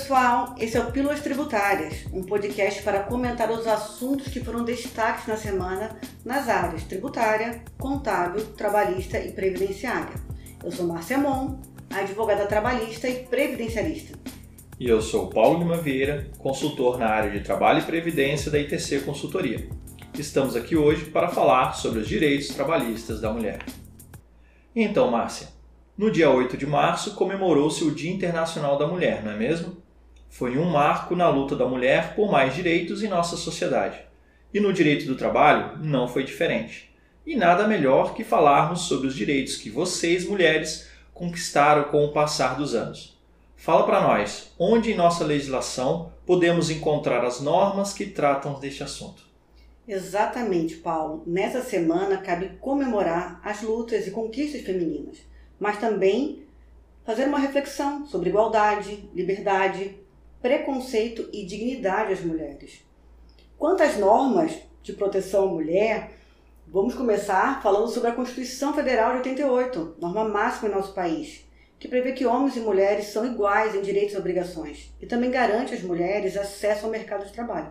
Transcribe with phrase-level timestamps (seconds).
[0.00, 5.26] pessoal, esse é o Pílulas Tributárias, um podcast para comentar os assuntos que foram destaques
[5.26, 5.94] na semana
[6.24, 10.14] nas áreas tributária, contábil, trabalhista e previdenciária.
[10.64, 11.58] Eu sou Márcia Mon,
[11.90, 14.18] advogada trabalhista e previdencialista.
[14.78, 19.00] E eu sou Paulo Lima Vieira, consultor na área de trabalho e previdência da ITC
[19.00, 19.68] Consultoria.
[20.18, 23.58] Estamos aqui hoje para falar sobre os direitos trabalhistas da mulher.
[24.74, 25.48] Então, Márcia,
[26.00, 29.79] no dia 8 de março comemorou-se o Dia Internacional da Mulher, não é mesmo?
[30.30, 33.98] Foi um marco na luta da mulher por mais direitos em nossa sociedade.
[34.54, 36.90] E no direito do trabalho não foi diferente.
[37.26, 42.56] E nada melhor que falarmos sobre os direitos que vocês, mulheres, conquistaram com o passar
[42.56, 43.20] dos anos.
[43.56, 49.28] Fala para nós, onde em nossa legislação podemos encontrar as normas que tratam deste assunto?
[49.86, 51.22] Exatamente, Paulo.
[51.26, 55.18] Nessa semana cabe comemorar as lutas e conquistas femininas,
[55.58, 56.44] mas também
[57.04, 59.99] fazer uma reflexão sobre igualdade, liberdade,
[60.40, 62.84] preconceito e dignidade às mulheres.
[63.58, 64.52] Quanto às normas
[64.82, 66.12] de proteção à mulher,
[66.66, 71.48] vamos começar falando sobre a Constituição Federal de 88, norma máxima em nosso país
[71.80, 75.72] que prevê que homens e mulheres são iguais em direitos e obrigações e também garante
[75.72, 77.70] às mulheres acesso ao mercado de trabalho.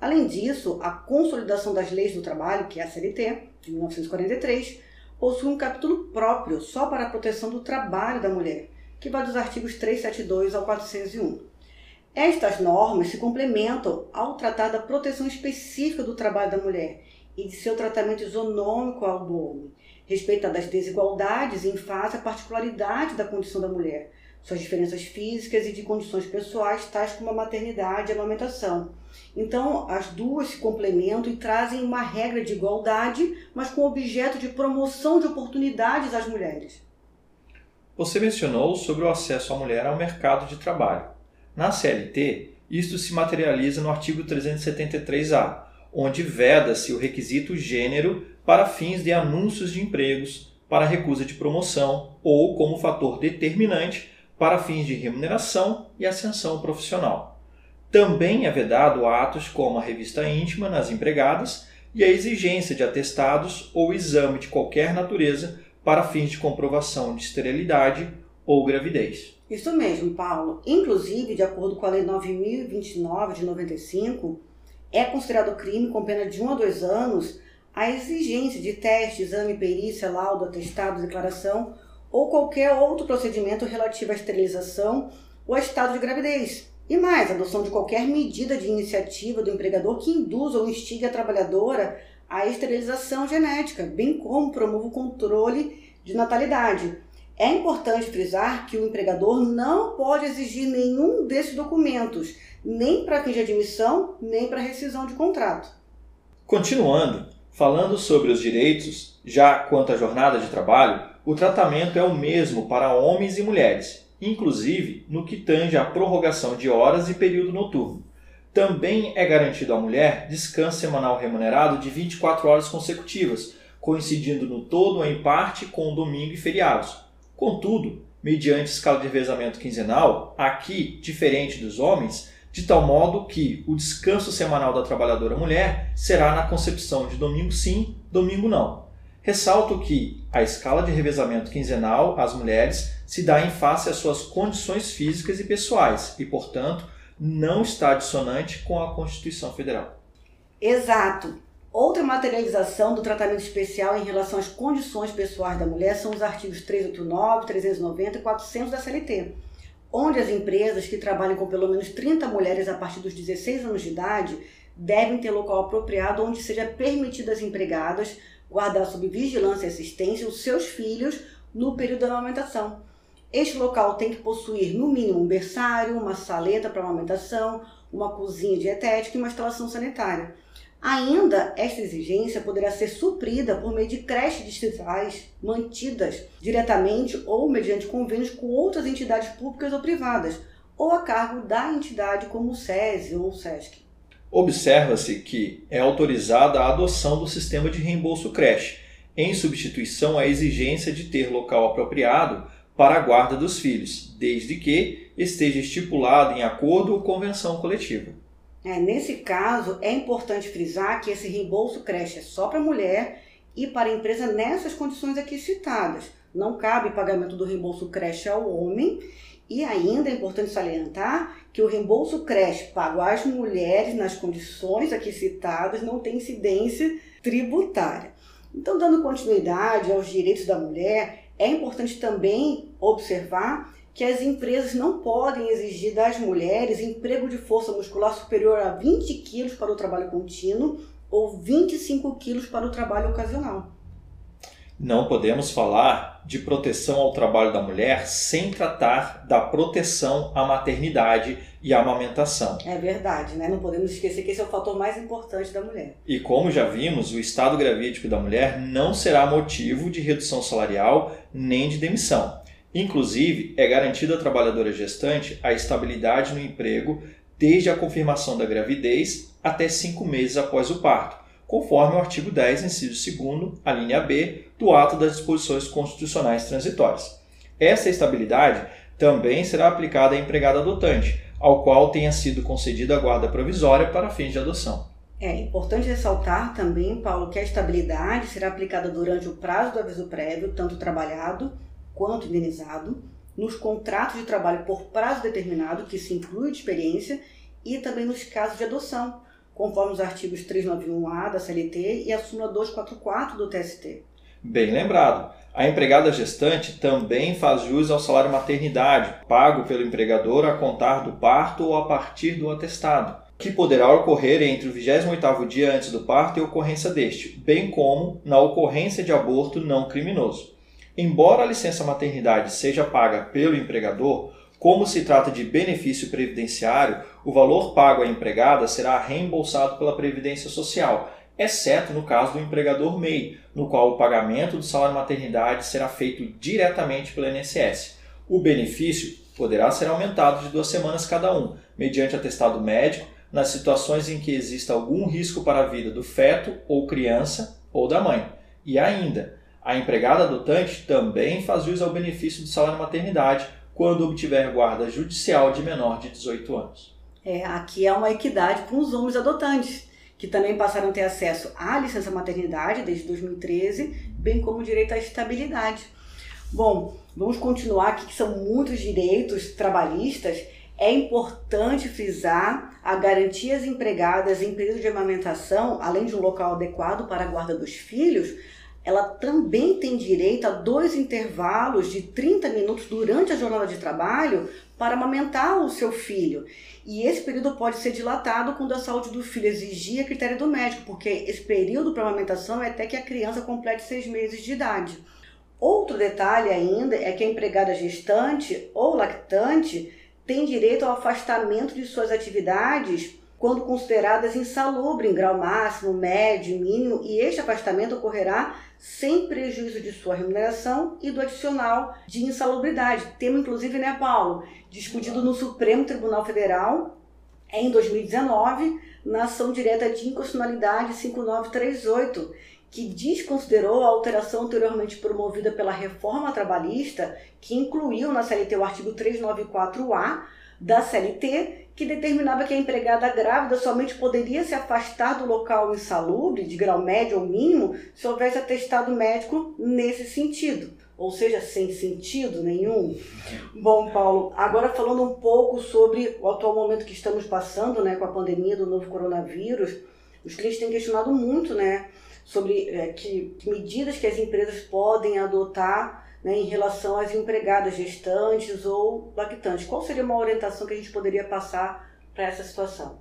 [0.00, 4.80] Além disso, a Consolidação das Leis do Trabalho, que é a CLT, de 1943,
[5.20, 9.36] possui um capítulo próprio só para a proteção do trabalho da mulher, que vai dos
[9.36, 11.40] artigos 372 ao 401.
[12.16, 17.02] Estas normas se complementam ao tratar da proteção específica do trabalho da mulher
[17.36, 19.70] e de seu tratamento isonômico ao do homem,
[20.06, 25.72] respeitando as desigualdades em face à particularidade da condição da mulher, suas diferenças físicas e
[25.72, 28.92] de condições pessoais, tais como a maternidade e a amamentação.
[29.36, 34.48] Então, as duas se complementam e trazem uma regra de igualdade, mas com objeto de
[34.48, 36.80] promoção de oportunidades às mulheres.
[37.94, 41.15] Você mencionou sobre o acesso à mulher ao mercado de trabalho.
[41.56, 49.02] Na CLT, isto se materializa no artigo 373-A, onde veda-se o requisito gênero para fins
[49.02, 54.94] de anúncios de empregos, para recusa de promoção ou como fator determinante para fins de
[54.94, 57.40] remuneração e ascensão profissional.
[57.90, 63.70] Também é vedado atos como a revista íntima nas empregadas e a exigência de atestados
[63.72, 68.08] ou exame de qualquer natureza para fins de comprovação de esterilidade
[68.44, 69.35] ou gravidez.
[69.48, 70.60] Isso mesmo, Paulo.
[70.66, 74.40] Inclusive, de acordo com a Lei 9029 de 95,
[74.90, 77.40] é considerado crime com pena de 1 a 2 anos
[77.72, 81.74] a exigência de teste, exame, perícia, laudo, atestado, declaração
[82.10, 85.10] ou qualquer outro procedimento relativo à esterilização
[85.46, 86.72] ou a estado de gravidez.
[86.88, 91.04] E mais, a adoção de qualquer medida de iniciativa do empregador que induza ou instigue
[91.04, 96.96] a trabalhadora à esterilização genética, bem como promova o controle de natalidade.
[97.38, 103.34] É importante frisar que o empregador não pode exigir nenhum desses documentos, nem para fins
[103.34, 105.68] de admissão, nem para rescisão de contrato.
[106.46, 112.14] Continuando, falando sobre os direitos, já quanto à jornada de trabalho, o tratamento é o
[112.14, 117.52] mesmo para homens e mulheres, inclusive no que tange à prorrogação de horas e período
[117.52, 118.02] noturno.
[118.54, 125.00] Também é garantido à mulher descanso semanal remunerado de 24 horas consecutivas, coincidindo no todo
[125.00, 127.05] ou em parte com domingo e feriados.
[127.36, 133.76] Contudo, mediante escala de revezamento quinzenal, aqui, diferente dos homens, de tal modo que o
[133.76, 138.86] descanso semanal da trabalhadora mulher será na concepção de domingo sim, domingo não.
[139.20, 144.22] Ressalto que a escala de revezamento quinzenal às mulheres se dá em face às suas
[144.22, 146.86] condições físicas e pessoais e, portanto,
[147.18, 150.00] não está dissonante com a Constituição Federal.
[150.60, 151.38] Exato.
[151.78, 156.62] Outra materialização do tratamento especial em relação às condições pessoais da mulher são os artigos
[156.62, 159.34] 389, 390 e 400 da CLT
[159.92, 163.82] onde as empresas que trabalham com pelo menos 30 mulheres a partir dos 16 anos
[163.82, 164.38] de idade
[164.74, 168.16] devem ter local apropriado onde seja permitido às empregadas
[168.50, 171.20] guardar sob vigilância e assistência os seus filhos
[171.54, 172.80] no período da amamentação.
[173.30, 177.60] Este local tem que possuir, no mínimo, um berçário, uma saleta para amamentação,
[177.92, 180.34] uma cozinha dietética e uma instalação sanitária.
[180.88, 187.88] Ainda, esta exigência poderá ser suprida por meio de creches distritais mantidas diretamente ou mediante
[187.88, 190.38] convênios com outras entidades públicas ou privadas,
[190.78, 193.78] ou a cargo da entidade como o SESI ou o SESC.
[194.30, 198.78] Observa-se que é autorizada a adoção do sistema de reembolso creche,
[199.16, 205.10] em substituição à exigência de ter local apropriado para a guarda dos filhos, desde que
[205.18, 208.12] esteja estipulado em acordo ou convenção coletiva.
[208.66, 213.22] É, nesse caso, é importante frisar que esse reembolso creche é só para mulher
[213.54, 216.10] e para a empresa nessas condições aqui citadas.
[216.34, 218.98] Não cabe pagamento do reembolso creche ao homem
[219.48, 225.12] E ainda é importante salientar que o reembolso creche pago às mulheres nas condições aqui
[225.12, 228.10] citadas não tem incidência tributária.
[228.52, 234.98] Então, dando continuidade aos direitos da mulher, é importante também observar que as empresas não
[234.98, 240.10] podem exigir das mulheres emprego de força muscular superior a 20 quilos para o trabalho
[240.10, 240.78] contínuo
[241.10, 243.68] ou 25 quilos para o trabalho ocasional.
[244.78, 251.38] Não podemos falar de proteção ao trabalho da mulher sem tratar da proteção à maternidade
[251.62, 252.58] e à amamentação.
[252.66, 253.48] É verdade, né?
[253.48, 255.96] Não podemos esquecer que esse é o fator mais importante da mulher.
[256.06, 261.16] E como já vimos, o estado gravídico da mulher não será motivo de redução salarial
[261.32, 262.44] nem de demissão.
[262.78, 267.02] Inclusive, é garantida à trabalhadora gestante a estabilidade no emprego
[267.38, 272.64] desde a confirmação da gravidez até cinco meses após o parto conforme o artigo 10,
[272.64, 277.20] inciso 2, a linha B, do ato das disposições constitucionais transitórias.
[277.58, 278.66] Essa estabilidade
[278.98, 284.10] também será aplicada à empregada adotante, ao qual tenha sido concedida a guarda provisória para
[284.10, 284.88] fins de adoção.
[285.20, 290.08] É importante ressaltar também, Paulo, que a estabilidade será aplicada durante o prazo do aviso
[290.08, 291.52] prévio, tanto trabalhado
[291.96, 293.02] quanto indenizado,
[293.36, 297.20] nos contratos de trabalho por prazo determinado, que se inclui de experiência,
[297.64, 299.20] e também nos casos de adoção,
[299.54, 304.04] conforme os artigos 391A da CLT e a súmula 244 do TST.
[304.42, 305.34] Bem lembrado.
[305.52, 311.12] A empregada gestante também faz jus ao salário maternidade, pago pelo empregador a contar do
[311.12, 316.00] parto ou a partir do atestado, que poderá ocorrer entre o 28º dia antes do
[316.00, 320.55] parto e a ocorrência deste, bem como na ocorrência de aborto não criminoso.
[320.96, 327.32] Embora a licença maternidade seja paga pelo empregador, como se trata de benefício previdenciário, o
[327.32, 333.38] valor pago à empregada será reembolsado pela Previdência Social, exceto no caso do empregador MEI,
[333.54, 337.98] no qual o pagamento do salário maternidade será feito diretamente pelo INSS.
[338.26, 344.08] O benefício poderá ser aumentado de duas semanas cada um, mediante atestado médico, nas situações
[344.08, 348.26] em que exista algum risco para a vida do feto ou criança ou da mãe.
[348.64, 354.52] E ainda, a empregada adotante também faz jus ao benefício do salário maternidade quando obtiver
[354.52, 356.96] guarda judicial de menor de 18 anos.
[357.24, 361.50] É, aqui há uma equidade com os homens adotantes, que também passaram a ter acesso
[361.58, 365.82] à licença maternidade desde 2013, bem como direito à estabilidade.
[366.52, 370.38] Bom, vamos continuar aqui, que são muitos direitos trabalhistas.
[370.78, 377.08] É importante frisar a garantias empregadas em período de amamentação, além de um local adequado
[377.08, 378.32] para a guarda dos filhos,
[378.86, 384.48] ela também tem direito a dois intervalos de 30 minutos durante a jornada de trabalho
[384.78, 386.46] para amamentar o seu filho.
[386.84, 390.46] E esse período pode ser dilatado quando a saúde do filho exigir a critério do
[390.46, 394.52] médico, porque esse período para amamentação é até que a criança complete seis meses de
[394.52, 394.96] idade.
[395.58, 399.92] Outro detalhe ainda é que a empregada gestante ou lactante
[400.24, 407.00] tem direito ao afastamento de suas atividades quando consideradas insalubres em grau máximo, médio, mínimo,
[407.02, 413.06] e este afastamento ocorrerá sem prejuízo de sua remuneração e do adicional de insalubridade.
[413.18, 416.96] Tema, inclusive, né, Paulo, discutido no Supremo Tribunal Federal
[417.52, 422.34] em 2019, na ação direta de inconstitucionalidade 5938,
[422.70, 428.92] que desconsiderou a alteração anteriormente promovida pela reforma trabalhista, que incluiu na CLT o artigo
[428.94, 430.24] 394A
[430.60, 436.44] da CLT, que determinava que a empregada grávida somente poderia se afastar do local insalubre,
[436.44, 440.72] de grau médio ou mínimo, se houvesse atestado médico nesse sentido.
[440.96, 442.98] Ou seja, sem sentido nenhum.
[443.54, 448.06] Bom, Paulo, agora falando um pouco sobre o atual momento que estamos passando, né, com
[448.06, 449.76] a pandemia do novo coronavírus,
[450.24, 451.90] os clientes têm questionado muito, né,
[452.24, 458.64] sobre é, que, medidas que as empresas podem adotar né, em relação às empregadas gestantes
[458.64, 459.66] ou lactantes.
[459.66, 462.98] Qual seria uma orientação que a gente poderia passar para essa situação?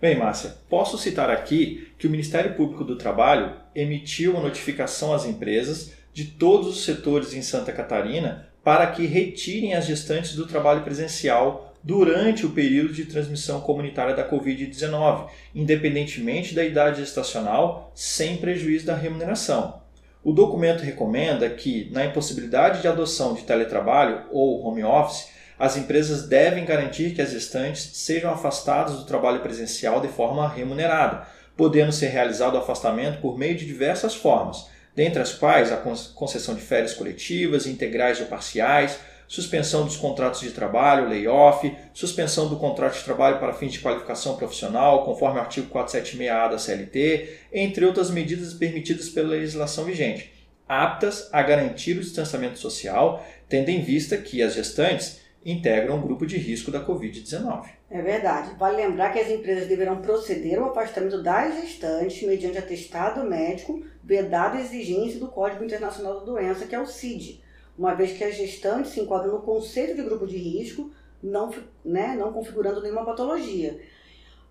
[0.00, 5.24] Bem, Márcia, posso citar aqui que o Ministério Público do Trabalho emitiu uma notificação às
[5.24, 10.82] empresas de todos os setores em Santa Catarina para que retirem as gestantes do trabalho
[10.82, 18.84] presencial durante o período de transmissão comunitária da Covid-19, independentemente da idade gestacional, sem prejuízo
[18.84, 19.80] da remuneração.
[20.26, 26.26] O documento recomenda que, na impossibilidade de adoção de teletrabalho ou home office, as empresas
[26.26, 32.08] devem garantir que as gestantes sejam afastadas do trabalho presencial de forma remunerada, podendo ser
[32.08, 34.66] realizado o afastamento por meio de diversas formas,
[34.96, 40.50] dentre as quais a concessão de férias coletivas, integrais ou parciais, suspensão dos contratos de
[40.50, 45.72] trabalho, layoff, suspensão do contrato de trabalho para fins de qualificação profissional, conforme o artigo
[45.72, 50.32] 476A da CLT, entre outras medidas permitidas pela legislação vigente,
[50.68, 56.26] aptas a garantir o distanciamento social, tendo em vista que as gestantes integram um grupo
[56.26, 57.68] de risco da Covid-19.
[57.88, 58.50] É verdade.
[58.58, 64.58] Vale lembrar que as empresas deverão proceder ao afastamento das gestantes mediante atestado médico, vedado
[64.58, 67.40] exigência do Código Internacional da Doença, que é o CID,
[67.78, 70.90] uma vez que as gestantes se enquadram no conceito de grupo de risco,
[71.22, 71.52] não,
[71.84, 73.80] né, não configurando nenhuma patologia.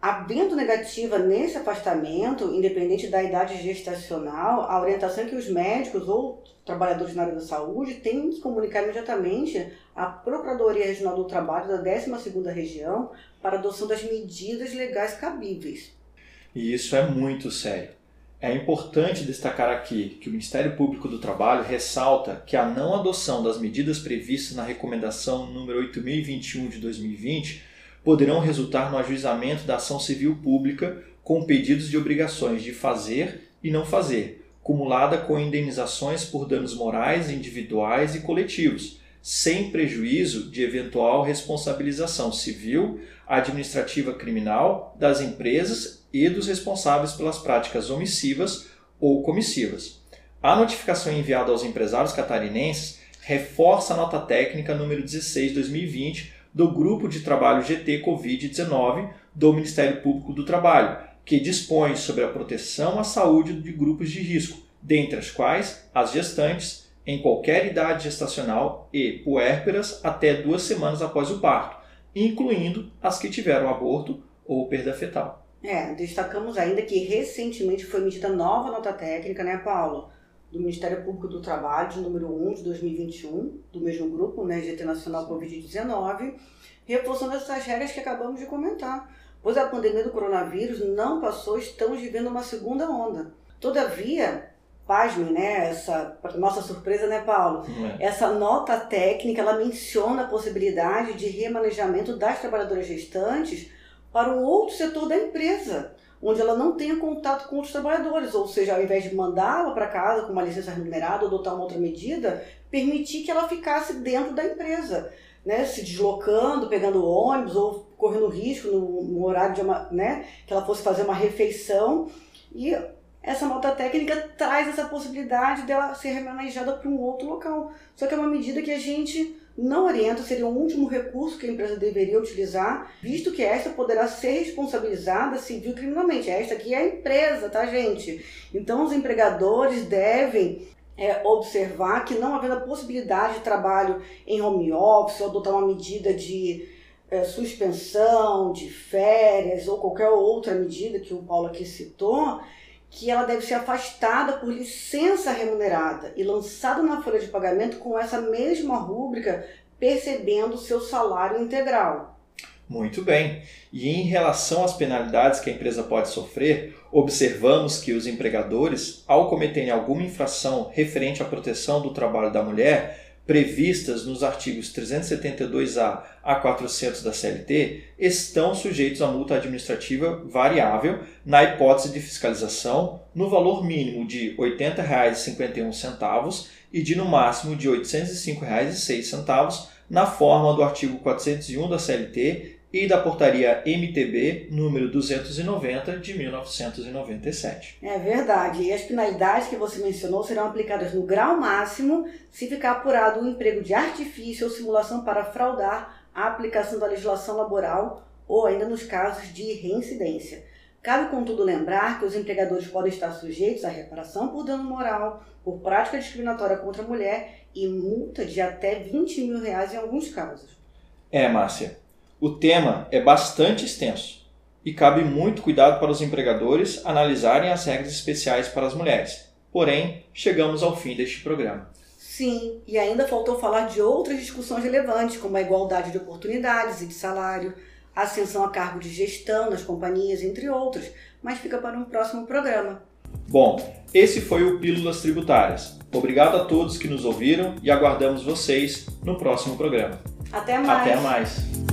[0.02, 6.44] Havendo negativa nesse afastamento, independente da idade gestacional, a orientação é que os médicos ou
[6.64, 11.84] trabalhadores na área da saúde têm que comunicar imediatamente à Procuradoria Regional do Trabalho da
[11.84, 15.96] 12ª Região para adoção das medidas legais cabíveis.
[16.54, 17.90] E isso é muito sério.
[18.42, 23.42] É importante destacar aqui que o Ministério Público do Trabalho ressalta que a não adoção
[23.42, 27.64] das medidas previstas na recomendação número 8021 de 2020
[28.04, 33.72] poderão resultar no ajuizamento da ação civil pública com pedidos de obrigações de fazer e
[33.72, 41.24] não fazer, cumulada com indenizações por danos morais individuais e coletivos, sem prejuízo de eventual
[41.24, 48.68] responsabilização civil, administrativa criminal das empresas e dos responsáveis pelas práticas omissivas
[49.00, 50.00] ou comissivas.
[50.44, 57.22] A notificação enviada aos empresários catarinenses reforça a nota técnica número 16/2020 do Grupo de
[57.22, 63.60] Trabalho GT Covid-19 do Ministério Público do Trabalho, que dispõe sobre a proteção à saúde
[63.60, 70.04] de grupos de risco, dentre as quais as gestantes em qualquer idade gestacional e puérperas
[70.04, 71.78] até duas semanas após o parto,
[72.16, 75.46] incluindo as que tiveram aborto ou perda fetal.
[75.64, 80.10] É, destacamos ainda que recentemente foi emitida nova nota técnica, né, Paulo?
[80.56, 84.86] do Ministério Público do Trabalho, de número 1 de 2021, do mesmo grupo, né, GT
[84.86, 86.36] Nacional Covid-19,
[86.86, 89.14] reforçando essas regras que acabamos de comentar.
[89.44, 93.34] Pois a pandemia do coronavírus não passou, estamos vivendo uma segunda onda.
[93.60, 94.50] Todavia,
[94.88, 97.66] pasme, né, essa, nossa surpresa, né, Paulo?
[98.00, 98.06] É.
[98.06, 103.72] Essa nota técnica, ela menciona a possibilidade de remanejamento das trabalhadoras gestantes
[104.12, 108.48] para um outro setor da empresa, onde ela não tenha contato com outros trabalhadores, ou
[108.48, 111.78] seja, ao invés de mandá-la para casa com uma licença remunerada ou adotar uma outra
[111.78, 115.12] medida, permitir que ela ficasse dentro da empresa,
[115.44, 120.54] né, se deslocando, pegando ônibus ou correndo risco no, no horário de uma, né, que
[120.54, 122.08] ela fosse fazer uma refeição
[122.54, 122.74] e
[123.26, 127.74] essa nota técnica traz essa possibilidade dela ser remanejada para um outro local.
[127.96, 131.48] Só que é uma medida que a gente não orienta, seria o último recurso que
[131.48, 136.30] a empresa deveria utilizar, visto que esta poderá ser responsabilizada civil criminalmente.
[136.30, 138.24] Esta aqui é a empresa, tá, gente?
[138.54, 140.68] Então, os empregadores devem
[140.98, 145.68] é, observar que não havendo a possibilidade de trabalho em home office ou adotar uma
[145.68, 146.68] medida de
[147.10, 152.42] é, suspensão, de férias ou qualquer outra medida que o Paulo aqui citou,
[152.96, 158.00] que ela deve ser afastada por licença remunerada e lançada na folha de pagamento com
[158.00, 159.46] essa mesma rúbrica,
[159.78, 162.18] percebendo seu salário integral.
[162.70, 163.44] Muito bem.
[163.72, 169.30] E em relação às penalidades que a empresa pode sofrer, observamos que os empregadores, ao
[169.30, 176.36] cometerem alguma infração referente à proteção do trabalho da mulher, previstas nos artigos 372A a
[176.36, 183.66] 400 da CLT estão sujeitos a multa administrativa variável na hipótese de fiscalização no valor
[183.66, 191.00] mínimo de R$ 80,51 e de no máximo de R$ 805,06 na forma do artigo
[191.00, 197.78] 401 da CLT e da portaria MTB número 290 de 1997.
[197.82, 198.64] É verdade.
[198.64, 203.30] E as penalidades que você mencionou serão aplicadas no grau máximo se ficar apurado o
[203.30, 208.84] emprego de artifício ou simulação para fraudar a aplicação da legislação laboral ou ainda nos
[208.84, 210.44] casos de reincidência.
[210.84, 215.62] Cabe, contudo, lembrar que os empregadores podem estar sujeitos à reparação por dano moral, por
[215.62, 220.58] prática discriminatória contra a mulher e multa de até 20 mil reais em alguns casos.
[221.10, 221.85] É, Márcia.
[222.20, 224.26] O tema é bastante extenso
[224.64, 229.30] e cabe muito cuidado para os empregadores analisarem as regras especiais para as mulheres.
[229.52, 231.70] Porém, chegamos ao fim deste programa.
[231.98, 236.86] Sim, e ainda faltou falar de outras discussões relevantes, como a igualdade de oportunidades e
[236.86, 237.54] de salário,
[237.94, 240.86] a ascensão a cargo de gestão nas companhias, entre outros,
[241.22, 242.82] mas fica para um próximo programa.
[243.28, 243.58] Bom,
[243.94, 245.78] esse foi o Pílulas Tributárias.
[245.94, 250.00] Obrigado a todos que nos ouviram e aguardamos vocês no próximo programa.
[250.32, 250.82] Até mais.
[250.82, 251.65] Até mais.